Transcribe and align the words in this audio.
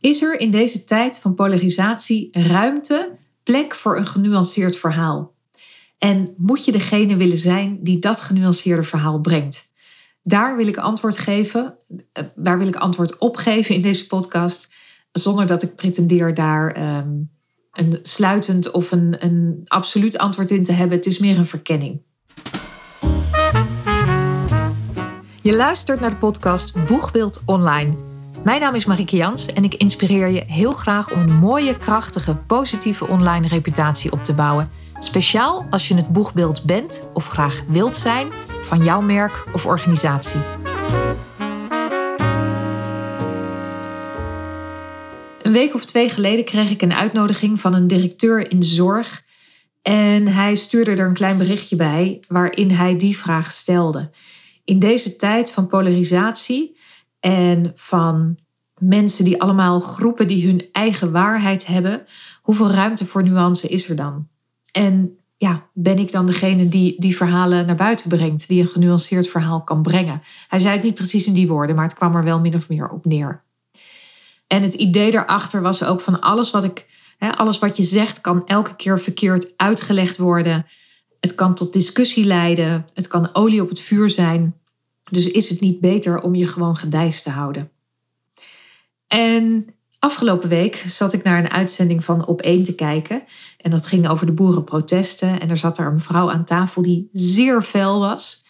Is 0.00 0.22
er 0.22 0.40
in 0.40 0.50
deze 0.50 0.84
tijd 0.84 1.18
van 1.18 1.34
polarisatie 1.34 2.28
ruimte, 2.32 3.10
plek 3.42 3.74
voor 3.74 3.96
een 3.96 4.06
genuanceerd 4.06 4.78
verhaal? 4.78 5.34
En 5.98 6.34
moet 6.36 6.64
je 6.64 6.72
degene 6.72 7.16
willen 7.16 7.38
zijn 7.38 7.78
die 7.82 7.98
dat 7.98 8.20
genuanceerde 8.20 8.82
verhaal 8.82 9.20
brengt? 9.20 9.70
Daar 10.22 10.56
wil 10.56 10.66
ik 10.66 10.76
antwoord 10.76 11.18
geven. 11.18 11.76
Eh, 12.12 12.24
daar 12.34 12.58
wil 12.58 12.66
ik 12.66 12.76
antwoord 12.76 13.18
op 13.18 13.36
geven 13.36 13.74
in 13.74 13.82
deze 13.82 14.06
podcast. 14.06 14.72
Zonder 15.12 15.46
dat 15.46 15.62
ik 15.62 15.74
pretendeer 15.74 16.34
daar 16.34 16.72
ehm, 16.72 17.10
een 17.72 17.98
sluitend 18.02 18.70
of 18.70 18.92
een, 18.92 19.16
een 19.18 19.62
absoluut 19.64 20.18
antwoord 20.18 20.50
in 20.50 20.62
te 20.62 20.72
hebben. 20.72 20.96
Het 20.96 21.06
is 21.06 21.18
meer 21.18 21.38
een 21.38 21.46
verkenning. 21.46 22.00
Je 25.42 25.54
luistert 25.54 26.00
naar 26.00 26.10
de 26.10 26.16
podcast 26.16 26.86
Boegbeeld 26.86 27.42
Online. 27.46 28.17
Mijn 28.44 28.60
naam 28.60 28.74
is 28.74 28.84
Marieke 28.84 29.16
Jans 29.16 29.52
en 29.52 29.64
ik 29.64 29.74
inspireer 29.74 30.28
je 30.28 30.44
heel 30.46 30.72
graag 30.72 31.12
om 31.12 31.20
een 31.20 31.34
mooie, 31.34 31.78
krachtige, 31.78 32.36
positieve 32.36 33.06
online 33.06 33.46
reputatie 33.46 34.12
op 34.12 34.24
te 34.24 34.34
bouwen. 34.34 34.70
Speciaal 34.98 35.66
als 35.70 35.88
je 35.88 35.94
het 35.94 36.08
boegbeeld 36.08 36.62
bent 36.62 37.08
of 37.12 37.28
graag 37.28 37.62
wilt 37.68 37.96
zijn 37.96 38.28
van 38.62 38.84
jouw 38.84 39.00
merk 39.00 39.44
of 39.52 39.66
organisatie. 39.66 40.40
Een 45.42 45.52
week 45.52 45.74
of 45.74 45.84
twee 45.84 46.08
geleden 46.08 46.44
kreeg 46.44 46.70
ik 46.70 46.82
een 46.82 46.94
uitnodiging 46.94 47.60
van 47.60 47.74
een 47.74 47.86
directeur 47.86 48.50
in 48.50 48.62
zorg. 48.62 49.24
En 49.82 50.28
hij 50.28 50.54
stuurde 50.54 50.90
er 50.90 51.06
een 51.06 51.14
klein 51.14 51.38
berichtje 51.38 51.76
bij 51.76 52.20
waarin 52.28 52.70
hij 52.70 52.96
die 52.96 53.18
vraag 53.18 53.52
stelde. 53.52 54.10
In 54.64 54.78
deze 54.78 55.16
tijd 55.16 55.50
van 55.50 55.66
polarisatie 55.66 56.76
en 57.20 57.72
van 57.74 58.38
mensen 58.78 59.24
die 59.24 59.42
allemaal 59.42 59.80
groepen 59.80 60.26
die 60.26 60.46
hun 60.46 60.68
eigen 60.72 61.12
waarheid 61.12 61.66
hebben, 61.66 62.06
hoeveel 62.42 62.70
ruimte 62.70 63.06
voor 63.06 63.22
nuance 63.22 63.68
is 63.68 63.88
er 63.90 63.96
dan? 63.96 64.28
En 64.72 65.18
ja, 65.36 65.66
ben 65.72 65.98
ik 65.98 66.12
dan 66.12 66.26
degene 66.26 66.68
die 66.68 67.00
die 67.00 67.16
verhalen 67.16 67.66
naar 67.66 67.76
buiten 67.76 68.08
brengt, 68.08 68.48
die 68.48 68.60
een 68.60 68.68
genuanceerd 68.68 69.28
verhaal 69.28 69.62
kan 69.62 69.82
brengen? 69.82 70.22
Hij 70.48 70.58
zei 70.58 70.74
het 70.74 70.84
niet 70.84 70.94
precies 70.94 71.26
in 71.26 71.34
die 71.34 71.48
woorden, 71.48 71.76
maar 71.76 71.84
het 71.84 71.94
kwam 71.94 72.16
er 72.16 72.24
wel 72.24 72.40
min 72.40 72.54
of 72.54 72.68
meer 72.68 72.88
op 72.88 73.04
neer. 73.04 73.42
En 74.46 74.62
het 74.62 74.74
idee 74.74 75.10
daarachter 75.10 75.62
was 75.62 75.84
ook 75.84 76.00
van 76.00 76.20
alles 76.20 76.50
wat 76.50 76.64
ik, 76.64 76.86
hè, 77.18 77.36
alles 77.36 77.58
wat 77.58 77.76
je 77.76 77.82
zegt, 77.82 78.20
kan 78.20 78.46
elke 78.46 78.76
keer 78.76 79.00
verkeerd 79.00 79.52
uitgelegd 79.56 80.16
worden. 80.16 80.66
Het 81.20 81.34
kan 81.34 81.54
tot 81.54 81.72
discussie 81.72 82.24
leiden. 82.24 82.86
Het 82.94 83.08
kan 83.08 83.34
olie 83.34 83.62
op 83.62 83.68
het 83.68 83.80
vuur 83.80 84.10
zijn. 84.10 84.54
Dus 85.10 85.30
is 85.30 85.48
het 85.48 85.60
niet 85.60 85.80
beter 85.80 86.20
om 86.20 86.34
je 86.34 86.46
gewoon 86.46 86.76
gedijst 86.76 87.24
te 87.24 87.30
houden? 87.30 87.70
En 89.06 89.74
afgelopen 89.98 90.48
week 90.48 90.84
zat 90.86 91.12
ik 91.12 91.22
naar 91.22 91.38
een 91.38 91.50
uitzending 91.50 92.04
van 92.04 92.26
Op 92.26 92.40
1 92.40 92.64
te 92.64 92.74
kijken. 92.74 93.22
En 93.56 93.70
dat 93.70 93.86
ging 93.86 94.08
over 94.08 94.26
de 94.26 94.32
boerenprotesten. 94.32 95.40
En 95.40 95.50
er 95.50 95.58
zat 95.58 95.78
er 95.78 95.86
een 95.86 96.00
vrouw 96.00 96.30
aan 96.30 96.44
tafel 96.44 96.82
die 96.82 97.08
zeer 97.12 97.62
fel 97.62 97.98
was. 97.98 98.44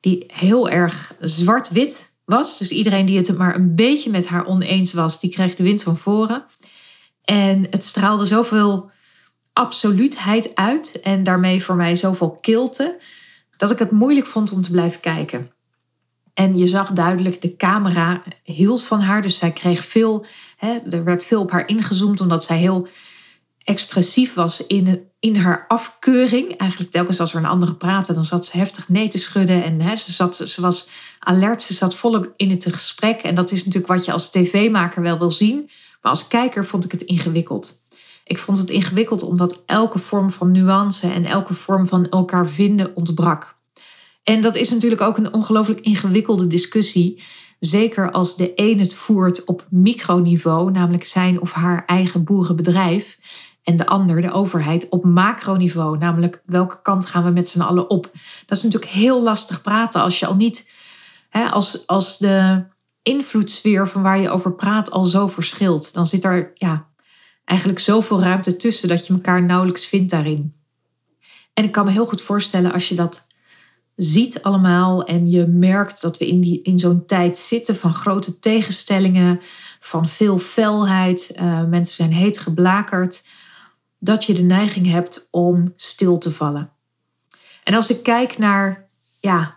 Die 0.00 0.24
heel 0.26 0.68
erg 0.68 1.16
zwart-wit 1.20 2.12
was. 2.24 2.58
Dus 2.58 2.70
iedereen 2.70 3.06
die 3.06 3.16
het 3.16 3.38
maar 3.38 3.54
een 3.54 3.74
beetje 3.74 4.10
met 4.10 4.26
haar 4.26 4.46
oneens 4.46 4.92
was, 4.92 5.20
die 5.20 5.30
kreeg 5.30 5.54
de 5.54 5.62
wind 5.62 5.82
van 5.82 5.98
voren. 5.98 6.44
En 7.24 7.66
het 7.70 7.84
straalde 7.84 8.24
zoveel 8.24 8.90
absoluutheid 9.52 10.54
uit 10.54 11.00
en 11.00 11.22
daarmee 11.22 11.62
voor 11.62 11.76
mij 11.76 11.96
zoveel 11.96 12.30
kilte, 12.30 12.98
dat 13.56 13.70
ik 13.70 13.78
het 13.78 13.90
moeilijk 13.90 14.26
vond 14.26 14.52
om 14.52 14.62
te 14.62 14.70
blijven 14.70 15.00
kijken. 15.00 15.50
En 16.38 16.58
je 16.58 16.66
zag 16.66 16.90
duidelijk, 16.90 17.42
de 17.42 17.56
camera 17.56 18.22
hield 18.42 18.82
van 18.82 19.00
haar. 19.00 19.22
Dus 19.22 19.38
zij 19.38 19.50
kreeg 19.50 19.84
veel, 19.84 20.26
hè, 20.56 20.76
er 20.90 21.04
werd 21.04 21.24
veel 21.24 21.40
op 21.40 21.50
haar 21.50 21.68
ingezoomd, 21.68 22.20
omdat 22.20 22.44
zij 22.44 22.58
heel 22.58 22.88
expressief 23.64 24.34
was 24.34 24.66
in, 24.66 25.08
in 25.20 25.36
haar 25.36 25.64
afkeuring. 25.68 26.56
Eigenlijk 26.56 26.90
telkens 26.90 27.20
als 27.20 27.32
er 27.32 27.38
een 27.38 27.46
andere 27.46 27.74
praatte, 27.74 28.14
dan 28.14 28.24
zat 28.24 28.46
ze 28.46 28.56
heftig 28.56 28.88
nee 28.88 29.08
te 29.08 29.18
schudden. 29.18 29.64
En 29.64 29.80
hè, 29.80 29.96
ze, 29.96 30.12
zat, 30.12 30.36
ze 30.36 30.60
was 30.60 30.88
alert, 31.18 31.62
ze 31.62 31.74
zat 31.74 31.94
volop 31.94 32.32
in 32.36 32.50
het 32.50 32.66
gesprek. 32.70 33.22
En 33.22 33.34
dat 33.34 33.50
is 33.50 33.64
natuurlijk 33.64 33.92
wat 33.92 34.04
je 34.04 34.12
als 34.12 34.30
tv-maker 34.30 35.02
wel 35.02 35.18
wil 35.18 35.30
zien. 35.30 35.70
Maar 36.02 36.12
als 36.12 36.28
kijker 36.28 36.66
vond 36.66 36.84
ik 36.84 36.90
het 36.90 37.02
ingewikkeld. 37.02 37.86
Ik 38.24 38.38
vond 38.38 38.58
het 38.58 38.70
ingewikkeld 38.70 39.22
omdat 39.22 39.62
elke 39.66 39.98
vorm 39.98 40.30
van 40.30 40.50
nuance 40.50 41.12
en 41.12 41.24
elke 41.24 41.54
vorm 41.54 41.86
van 41.86 42.08
elkaar 42.08 42.46
vinden 42.46 42.96
ontbrak. 42.96 43.57
En 44.28 44.40
dat 44.40 44.56
is 44.56 44.70
natuurlijk 44.70 45.00
ook 45.00 45.16
een 45.16 45.32
ongelooflijk 45.32 45.80
ingewikkelde 45.80 46.46
discussie. 46.46 47.22
Zeker 47.58 48.10
als 48.10 48.36
de 48.36 48.52
een 48.54 48.78
het 48.78 48.94
voert 48.94 49.44
op 49.44 49.66
microniveau, 49.70 50.70
namelijk 50.70 51.04
zijn 51.04 51.40
of 51.40 51.52
haar 51.52 51.84
eigen 51.86 52.24
boerenbedrijf. 52.24 53.18
En 53.62 53.76
de 53.76 53.86
ander, 53.86 54.22
de 54.22 54.32
overheid, 54.32 54.88
op 54.88 55.04
macroniveau, 55.04 55.98
namelijk 55.98 56.42
welke 56.46 56.82
kant 56.82 57.06
gaan 57.06 57.24
we 57.24 57.30
met 57.30 57.48
z'n 57.48 57.60
allen 57.60 57.90
op. 57.90 58.10
Dat 58.46 58.58
is 58.58 58.64
natuurlijk 58.64 58.92
heel 58.92 59.22
lastig 59.22 59.62
praten 59.62 60.00
als 60.00 60.18
je 60.18 60.26
al 60.26 60.36
niet, 60.36 60.70
hè, 61.28 61.50
als, 61.50 61.86
als 61.86 62.18
de 62.18 62.64
invloedssfeer 63.02 63.88
van 63.88 64.02
waar 64.02 64.20
je 64.20 64.30
over 64.30 64.52
praat 64.52 64.90
al 64.90 65.04
zo 65.04 65.28
verschilt. 65.28 65.94
Dan 65.94 66.06
zit 66.06 66.24
er 66.24 66.50
ja, 66.54 66.86
eigenlijk 67.44 67.78
zoveel 67.78 68.20
ruimte 68.20 68.56
tussen 68.56 68.88
dat 68.88 69.06
je 69.06 69.12
elkaar 69.12 69.42
nauwelijks 69.42 69.86
vindt 69.86 70.10
daarin. 70.10 70.54
En 71.54 71.64
ik 71.64 71.72
kan 71.72 71.84
me 71.84 71.90
heel 71.90 72.06
goed 72.06 72.22
voorstellen 72.22 72.72
als 72.72 72.88
je 72.88 72.94
dat 72.94 73.27
ziet 73.98 74.42
allemaal 74.42 75.04
en 75.04 75.30
je 75.30 75.46
merkt 75.46 76.00
dat 76.00 76.18
we 76.18 76.26
in, 76.26 76.40
die, 76.40 76.62
in 76.62 76.78
zo'n 76.78 77.06
tijd 77.06 77.38
zitten 77.38 77.76
van 77.76 77.94
grote 77.94 78.38
tegenstellingen, 78.38 79.40
van 79.80 80.08
veel 80.08 80.38
felheid, 80.38 81.32
uh, 81.36 81.64
mensen 81.64 81.94
zijn 81.94 82.12
heet 82.12 82.38
geblakerd, 82.38 83.26
dat 83.98 84.24
je 84.24 84.34
de 84.34 84.42
neiging 84.42 84.86
hebt 84.86 85.28
om 85.30 85.72
stil 85.76 86.18
te 86.18 86.32
vallen. 86.32 86.70
En 87.64 87.74
als 87.74 87.90
ik 87.90 88.02
kijk 88.02 88.38
naar 88.38 88.88
ja, 89.20 89.56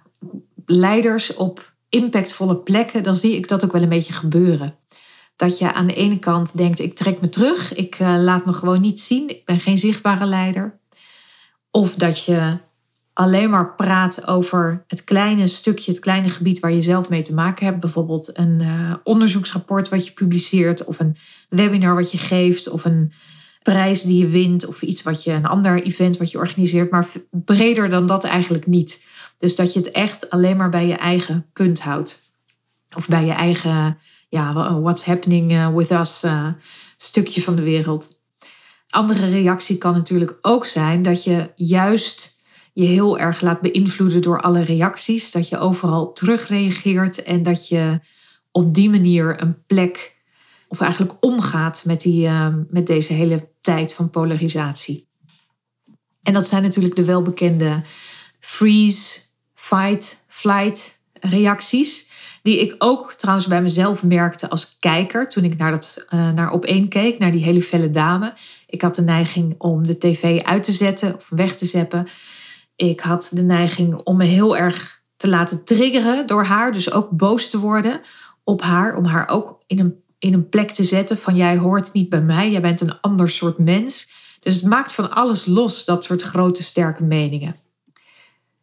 leiders 0.66 1.34
op 1.34 1.74
impactvolle 1.90 2.56
plekken, 2.56 3.04
dan 3.04 3.16
zie 3.16 3.36
ik 3.36 3.48
dat 3.48 3.64
ook 3.64 3.72
wel 3.72 3.82
een 3.82 3.90
beetje 3.90 4.14
gebeuren. 4.14 4.76
Dat 5.36 5.58
je 5.58 5.74
aan 5.74 5.88
de 5.88 5.94
ene 5.94 6.20
kant 6.20 6.58
denkt, 6.58 6.80
ik 6.80 6.96
trek 6.96 7.22
me 7.22 7.30
terug, 7.30 7.74
ik 7.74 8.00
uh, 8.00 8.16
laat 8.18 8.46
me 8.46 8.54
gewoon 8.54 8.82
niet 8.82 9.00
zien, 9.00 9.30
ik 9.30 9.46
ben 9.46 9.60
geen 9.60 9.78
zichtbare 9.78 10.26
leider. 10.26 10.80
Of 11.72 11.96
dat 11.96 12.26
je 12.26 12.58
alleen 13.22 13.50
maar 13.50 13.76
praat 13.76 14.28
over 14.28 14.84
het 14.88 15.04
kleine 15.04 15.48
stukje, 15.48 15.92
het 15.92 16.00
kleine 16.00 16.30
gebied 16.30 16.60
waar 16.60 16.72
je 16.72 16.82
zelf 16.82 17.10
mee 17.10 17.22
te 17.22 17.34
maken 17.34 17.66
hebt. 17.66 17.80
Bijvoorbeeld 17.80 18.38
een 18.38 18.60
uh, 18.60 18.94
onderzoeksrapport 19.04 19.90
wat 19.90 20.06
je 20.06 20.14
publiceert, 20.14 20.86
of 20.86 21.00
een 21.00 21.18
webinar 21.50 21.96
wat 21.96 22.12
je 22.12 22.18
geeft, 22.18 22.70
of 22.70 22.86
een 22.86 23.14
prijs 23.64 24.02
die 24.02 24.18
je 24.18 24.28
wint, 24.28 24.66
of 24.66 24.82
iets 24.82 25.04
wat 25.04 25.24
je, 25.24 25.32
een 25.32 25.46
ander 25.46 25.84
event 25.84 26.18
wat 26.18 26.32
je 26.32 26.38
organiseert. 26.38 26.92
Maar 26.92 27.08
breder 27.32 27.90
dan 27.90 28.06
dat 28.06 28.24
eigenlijk 28.24 28.68
niet. 28.68 29.06
Dus 29.40 29.56
dat 29.56 29.74
je 29.74 29.80
het 29.80 29.92
echt 29.92 30.30
alleen 30.30 30.58
maar 30.58 30.70
bij 30.70 30.88
je 30.88 30.96
eigen 30.96 31.46
punt 31.54 31.80
houdt. 31.82 32.30
Of 32.96 33.08
bij 33.08 33.26
je 33.26 33.34
eigen, 33.34 33.98
ja, 34.30 34.54
what's 34.82 35.06
happening 35.06 35.52
uh, 35.52 35.76
with 35.76 35.92
us 35.92 36.24
uh, 36.24 36.48
stukje 36.98 37.42
van 37.42 37.56
de 37.56 37.64
wereld. 37.64 38.20
Andere 38.90 39.30
reactie 39.30 39.78
kan 39.78 39.94
natuurlijk 39.94 40.38
ook 40.42 40.66
zijn 40.66 41.02
dat 41.02 41.24
je 41.24 41.52
juist 41.56 42.40
je 42.74 42.86
heel 42.86 43.20
erg 43.20 43.42
laat 43.42 43.62
beïnvloeden 43.62 44.22
door 44.22 44.42
alle 44.42 44.62
reacties. 44.62 45.32
Dat 45.32 45.50
je 45.50 45.58
overal 45.58 46.14
terugreageert 46.14 47.24
en 47.24 47.44
dat 47.44 47.68
je 47.68 48.00
op 48.52 48.74
die 48.74 48.90
manier 48.90 49.42
een 49.42 49.66
plek, 49.66 50.16
of 50.68 50.82
eigenlijk 50.82 51.18
omgaat 51.20 51.82
met, 51.86 52.02
die, 52.02 52.28
ehm, 52.28 52.64
met 52.70 52.88
deze 52.88 53.14
hele 53.14 53.50
tijd 53.62 53.94
van 53.94 54.10
polarisatie. 54.10 55.08
En 56.24 56.34
dat 56.34 56.48
zijn 56.48 56.62
natuurlijk 56.64 56.96
de 56.96 57.06
welbekende 57.06 57.82
freeze, 58.40 59.20
fight, 59.54 60.26
flight 60.28 61.02
reacties. 61.14 62.10
Die 62.42 62.60
ik 62.60 62.76
ook 62.78 63.14
trouwens 63.14 63.48
bij 63.48 63.62
mezelf 63.62 64.04
merkte 64.04 64.50
als 64.50 64.78
kijker 64.80 65.30
toen 65.30 65.44
ik 65.44 65.58
naar, 65.58 65.72
dat, 65.72 66.06
uh, 66.10 66.32
naar 66.32 66.52
op 66.52 66.66
één 66.66 66.88
keek, 66.88 67.20
naar 67.20 67.32
die 67.32 67.44
hele 67.44 67.62
felle 67.62 67.90
dame. 67.90 68.34
Ik 68.68 68.82
had 68.82 68.96
de 68.96 69.02
neiging 69.02 69.56
om 69.58 69.86
de 69.86 69.98
tv 69.98 70.42
uit 70.42 70.64
te 70.64 70.72
zetten 70.72 71.16
of 71.16 71.30
weg 71.30 71.56
te 71.56 71.66
zeppen. 71.66 72.08
Ik 72.76 73.00
had 73.00 73.30
de 73.32 73.42
neiging 73.42 73.96
om 73.96 74.18
me 74.18 74.26
heel 74.26 74.58
erg 74.58 75.02
te 75.16 75.30
laten 75.30 75.64
triggeren 75.64 76.28
door 76.28 76.44
haar. 76.44 76.74
Dus 76.74 76.92
ook 76.92 77.10
boos 77.10 77.50
te 77.50 77.60
worden 77.60 78.02
op 78.44 78.62
haar. 78.62 78.98
Om 78.98 79.06
haar 79.06 79.28
ook 79.28 79.64
in 79.68 79.80
een, 79.80 80.04
in 80.20 80.34
een 80.34 80.50
plek 80.50 80.72
te 80.72 80.84
zetten 80.84 81.18
van 81.18 81.36
jij 81.36 81.58
hoort 81.58 81.94
niet 81.94 82.10
bij 82.10 82.22
mij. 82.22 82.52
Jij 82.52 82.62
bent 82.62 82.82
een 82.82 83.02
ander 83.02 83.30
soort 83.30 83.58
mens. 83.58 84.12
Dus 84.40 84.56
het 84.56 84.66
maakt 84.66 84.92
van 84.92 85.12
alles 85.12 85.46
los, 85.46 85.86
dat 85.86 86.04
soort 86.04 86.22
grote 86.22 86.64
sterke 86.64 87.04
meningen. 87.04 87.56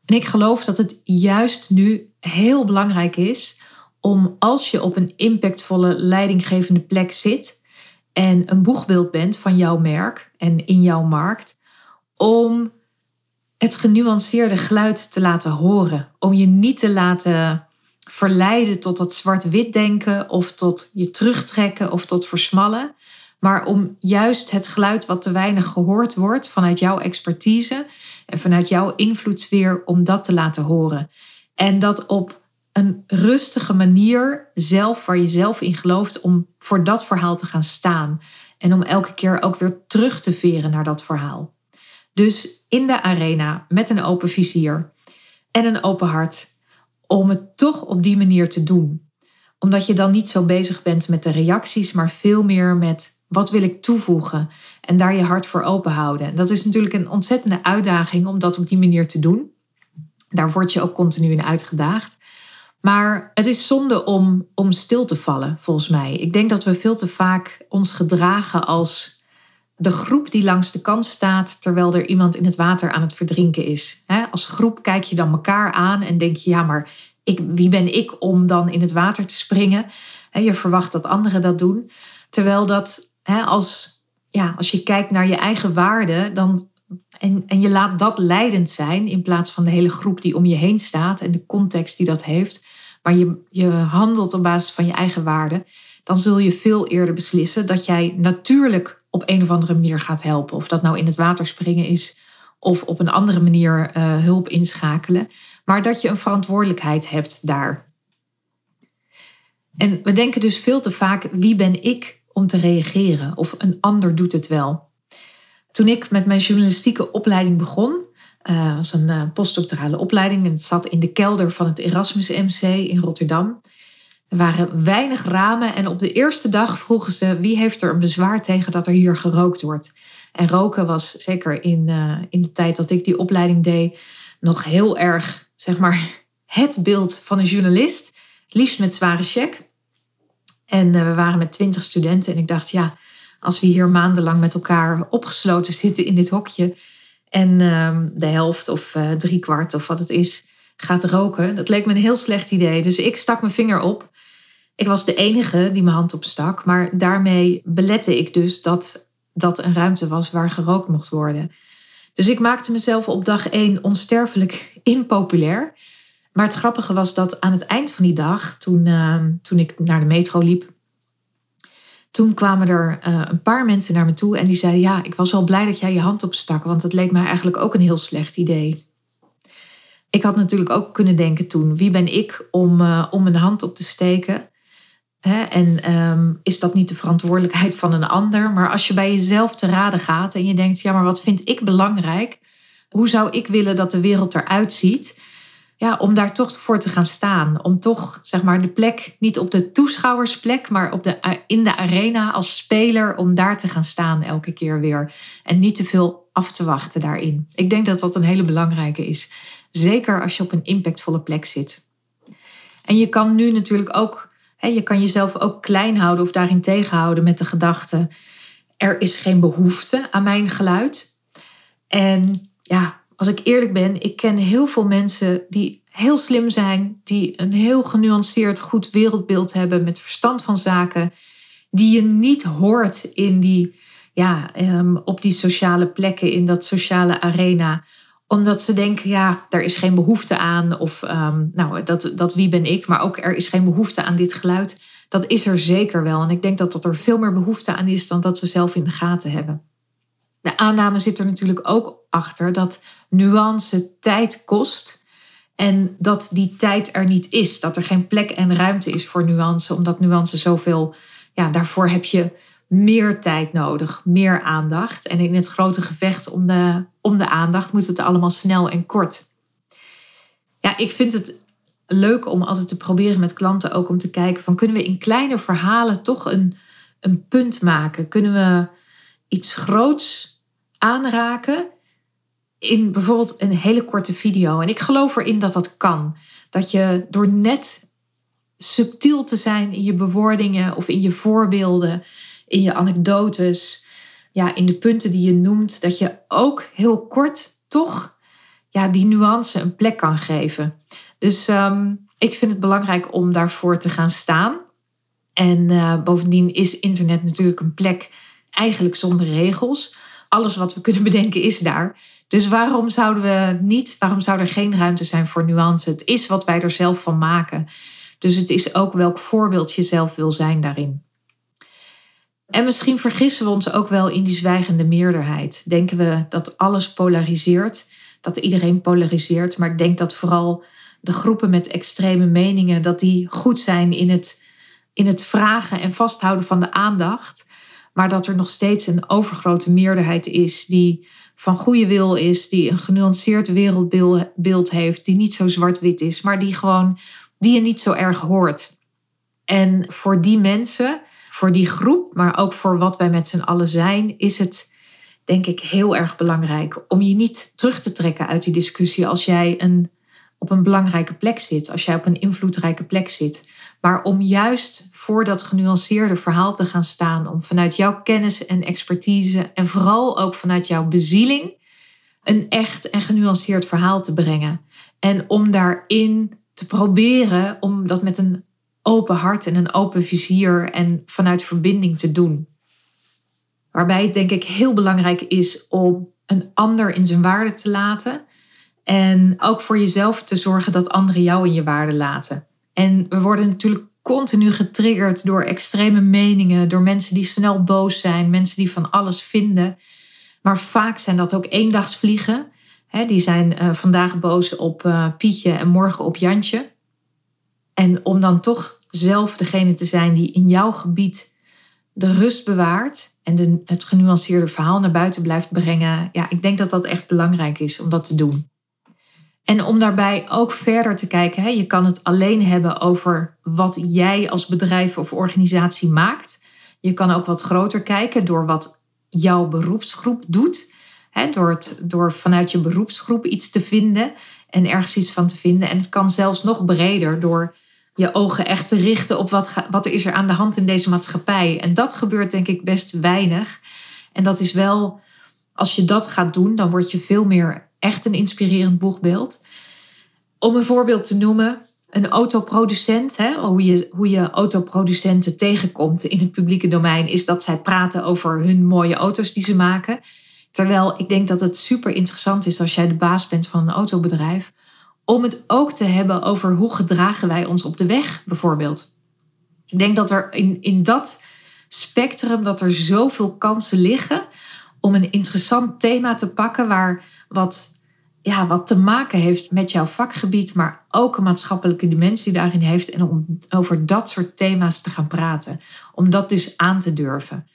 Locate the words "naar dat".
40.71-41.03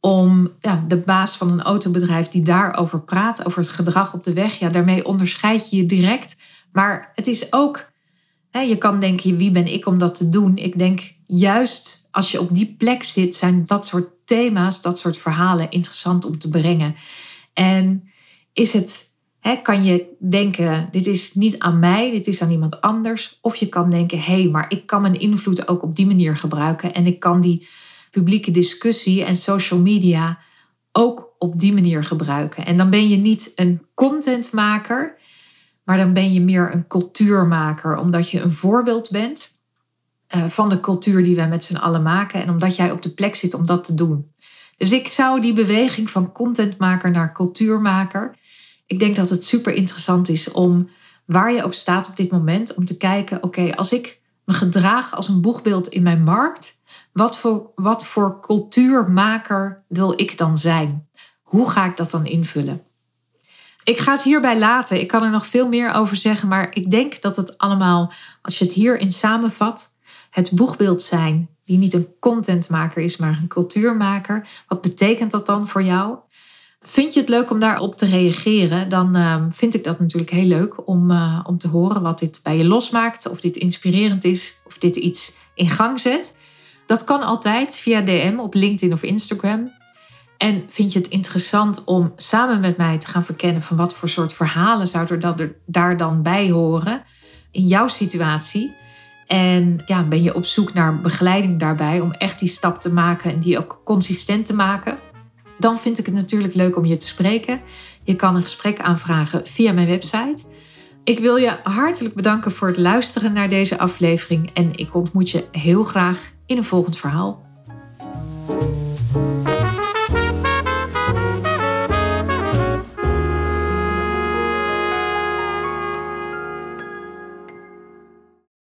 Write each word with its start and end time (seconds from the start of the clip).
Om 0.00 0.52
ja, 0.60 0.84
de 0.88 0.98
baas 0.98 1.36
van 1.36 1.50
een 1.50 1.62
autobedrijf 1.62 2.28
die 2.28 2.42
daarover 2.42 3.00
praat, 3.00 3.46
over 3.46 3.60
het 3.60 3.70
gedrag 3.70 4.14
op 4.14 4.24
de 4.24 4.32
weg, 4.32 4.58
ja, 4.58 4.68
daarmee 4.68 5.04
onderscheid 5.04 5.70
je 5.70 5.76
je 5.76 5.86
direct. 5.86 6.36
Maar 6.72 7.12
het 7.14 7.26
is 7.26 7.52
ook, 7.52 7.92
hè, 8.50 8.60
je 8.60 8.76
kan 8.76 9.00
denken, 9.00 9.36
wie 9.36 9.50
ben 9.50 9.66
ik 9.66 9.86
om 9.86 9.98
dat 9.98 10.14
te 10.14 10.28
doen? 10.28 10.56
Ik 10.56 10.78
denk 10.78 11.14
juist 11.26 12.08
als 12.10 12.30
je 12.30 12.40
op 12.40 12.54
die 12.54 12.74
plek 12.78 13.02
zit, 13.02 13.34
zijn 13.34 13.66
dat 13.66 13.86
soort 13.86 14.08
thema's, 14.24 14.82
dat 14.82 14.98
soort 14.98 15.18
verhalen 15.18 15.70
interessant 15.70 16.24
om 16.24 16.38
te 16.38 16.48
brengen. 16.48 16.94
En 17.52 18.10
is 18.52 18.72
het 18.72 19.08
kan 19.62 19.84
je 19.84 20.16
denken, 20.18 20.88
dit 20.90 21.06
is 21.06 21.34
niet 21.34 21.58
aan 21.58 21.78
mij, 21.78 22.10
dit 22.10 22.26
is 22.26 22.42
aan 22.42 22.50
iemand 22.50 22.80
anders. 22.80 23.38
Of 23.40 23.56
je 23.56 23.66
kan 23.66 23.90
denken, 23.90 24.18
hé, 24.18 24.40
hey, 24.40 24.48
maar 24.48 24.70
ik 24.70 24.86
kan 24.86 25.02
mijn 25.02 25.20
invloed 25.20 25.68
ook 25.68 25.82
op 25.82 25.96
die 25.96 26.06
manier 26.06 26.36
gebruiken. 26.36 26.94
En 26.94 27.06
ik 27.06 27.20
kan 27.20 27.40
die 27.40 27.68
publieke 28.10 28.50
discussie 28.50 29.24
en 29.24 29.36
social 29.36 29.80
media 29.80 30.38
ook 30.92 31.34
op 31.38 31.58
die 31.58 31.72
manier 31.72 32.04
gebruiken. 32.04 32.66
En 32.66 32.76
dan 32.76 32.90
ben 32.90 33.08
je 33.08 33.16
niet 33.16 33.52
een 33.54 33.82
contentmaker, 33.94 35.17
maar 35.88 35.96
dan 35.96 36.12
ben 36.12 36.32
je 36.32 36.40
meer 36.40 36.74
een 36.74 36.86
cultuurmaker. 36.86 37.96
Omdat 37.96 38.30
je 38.30 38.40
een 38.40 38.52
voorbeeld 38.52 39.10
bent 39.10 39.48
eh, 40.26 40.44
van 40.44 40.68
de 40.68 40.80
cultuur 40.80 41.22
die 41.22 41.36
wij 41.36 41.48
met 41.48 41.64
z'n 41.64 41.76
allen 41.76 42.02
maken. 42.02 42.42
En 42.42 42.50
omdat 42.50 42.76
jij 42.76 42.90
op 42.90 43.02
de 43.02 43.10
plek 43.10 43.34
zit 43.34 43.54
om 43.54 43.66
dat 43.66 43.84
te 43.84 43.94
doen. 43.94 44.32
Dus 44.76 44.92
ik 44.92 45.08
zou 45.08 45.40
die 45.40 45.52
beweging 45.52 46.10
van 46.10 46.32
contentmaker 46.32 47.10
naar 47.10 47.32
cultuurmaker 47.32 48.34
ik 48.88 48.98
denk 48.98 49.16
dat 49.16 49.30
het 49.30 49.44
super 49.44 49.74
interessant 49.74 50.28
is 50.28 50.50
om, 50.52 50.88
waar 51.24 51.52
je 51.52 51.64
ook 51.64 51.74
staat 51.74 52.08
op 52.08 52.16
dit 52.16 52.30
moment, 52.30 52.74
om 52.74 52.84
te 52.84 52.96
kijken, 52.96 53.42
oké, 53.42 53.76
als 53.76 53.92
ik 53.92 54.20
me 54.44 54.54
gedraag 54.54 55.14
als 55.14 55.28
een 55.28 55.40
boegbeeld 55.40 55.88
in 55.88 56.02
mijn 56.02 56.22
markt, 56.22 56.80
wat 57.12 57.38
voor, 57.38 57.70
wat 57.74 58.06
voor 58.06 58.40
cultuurmaker 58.40 59.84
wil 59.88 60.20
ik 60.20 60.38
dan 60.38 60.58
zijn? 60.58 61.08
Hoe 61.42 61.70
ga 61.70 61.84
ik 61.84 61.96
dat 61.96 62.10
dan 62.10 62.26
invullen? 62.26 62.82
Ik 63.88 63.98
ga 63.98 64.12
het 64.12 64.22
hierbij 64.22 64.58
laten. 64.58 65.00
Ik 65.00 65.08
kan 65.08 65.22
er 65.22 65.30
nog 65.30 65.46
veel 65.46 65.68
meer 65.68 65.92
over 65.92 66.16
zeggen, 66.16 66.48
maar 66.48 66.68
ik 66.74 66.90
denk 66.90 67.20
dat 67.20 67.36
het 67.36 67.58
allemaal, 67.58 68.12
als 68.42 68.58
je 68.58 68.64
het 68.64 68.74
hierin 68.74 69.12
samenvat, 69.12 69.96
het 70.30 70.50
boegbeeld 70.54 71.02
zijn 71.02 71.48
die 71.64 71.78
niet 71.78 71.94
een 71.94 72.08
contentmaker 72.20 73.02
is, 73.02 73.16
maar 73.16 73.38
een 73.40 73.48
cultuurmaker. 73.48 74.48
Wat 74.66 74.80
betekent 74.80 75.30
dat 75.30 75.46
dan 75.46 75.68
voor 75.68 75.82
jou? 75.82 76.16
Vind 76.80 77.14
je 77.14 77.20
het 77.20 77.28
leuk 77.28 77.50
om 77.50 77.58
daarop 77.58 77.96
te 77.96 78.06
reageren? 78.06 78.88
Dan 78.88 79.14
ehm, 79.16 79.50
vind 79.50 79.74
ik 79.74 79.84
dat 79.84 80.00
natuurlijk 80.00 80.30
heel 80.30 80.46
leuk 80.46 80.88
om, 80.88 81.10
uh, 81.10 81.40
om 81.44 81.58
te 81.58 81.68
horen 81.68 82.02
wat 82.02 82.18
dit 82.18 82.40
bij 82.42 82.56
je 82.56 82.64
losmaakt. 82.64 83.28
Of 83.28 83.40
dit 83.40 83.56
inspirerend 83.56 84.24
is, 84.24 84.60
of 84.66 84.78
dit 84.78 84.96
iets 84.96 85.36
in 85.54 85.68
gang 85.68 86.00
zet. 86.00 86.36
Dat 86.86 87.04
kan 87.04 87.22
altijd 87.22 87.76
via 87.76 88.00
DM 88.00 88.38
op 88.38 88.54
LinkedIn 88.54 88.92
of 88.92 89.02
Instagram. 89.02 89.76
En 90.38 90.64
vind 90.68 90.92
je 90.92 90.98
het 90.98 91.08
interessant 91.08 91.84
om 91.84 92.12
samen 92.16 92.60
met 92.60 92.76
mij 92.76 92.98
te 92.98 93.06
gaan 93.06 93.24
verkennen 93.24 93.62
van 93.62 93.76
wat 93.76 93.94
voor 93.94 94.08
soort 94.08 94.32
verhalen 94.32 94.88
zouden 94.88 95.22
er 95.22 95.56
daar 95.66 95.96
dan 95.96 96.22
bij 96.22 96.50
horen 96.50 97.02
in 97.50 97.66
jouw 97.66 97.88
situatie? 97.88 98.76
En 99.26 99.82
ja, 99.86 100.02
ben 100.02 100.22
je 100.22 100.34
op 100.34 100.44
zoek 100.44 100.72
naar 100.72 101.00
begeleiding 101.00 101.58
daarbij 101.58 102.00
om 102.00 102.12
echt 102.12 102.38
die 102.38 102.48
stap 102.48 102.80
te 102.80 102.92
maken 102.92 103.30
en 103.32 103.40
die 103.40 103.58
ook 103.58 103.80
consistent 103.84 104.46
te 104.46 104.54
maken? 104.54 104.98
dan 105.58 105.78
vind 105.78 105.98
ik 105.98 106.06
het 106.06 106.14
natuurlijk 106.14 106.54
leuk 106.54 106.76
om 106.76 106.84
je 106.84 106.96
te 106.96 107.06
spreken. 107.06 107.60
Je 108.04 108.16
kan 108.16 108.36
een 108.36 108.42
gesprek 108.42 108.80
aanvragen 108.80 109.46
via 109.46 109.72
mijn 109.72 109.86
website. 109.86 110.42
Ik 111.04 111.18
wil 111.18 111.36
je 111.36 111.56
hartelijk 111.62 112.14
bedanken 112.14 112.52
voor 112.52 112.68
het 112.68 112.76
luisteren 112.76 113.32
naar 113.32 113.48
deze 113.48 113.78
aflevering 113.78 114.50
en 114.54 114.76
ik 114.76 114.94
ontmoet 114.94 115.30
je 115.30 115.44
heel 115.52 115.82
graag 115.82 116.32
in 116.46 116.56
een 116.56 116.64
volgend 116.64 116.98
verhaal. 116.98 117.46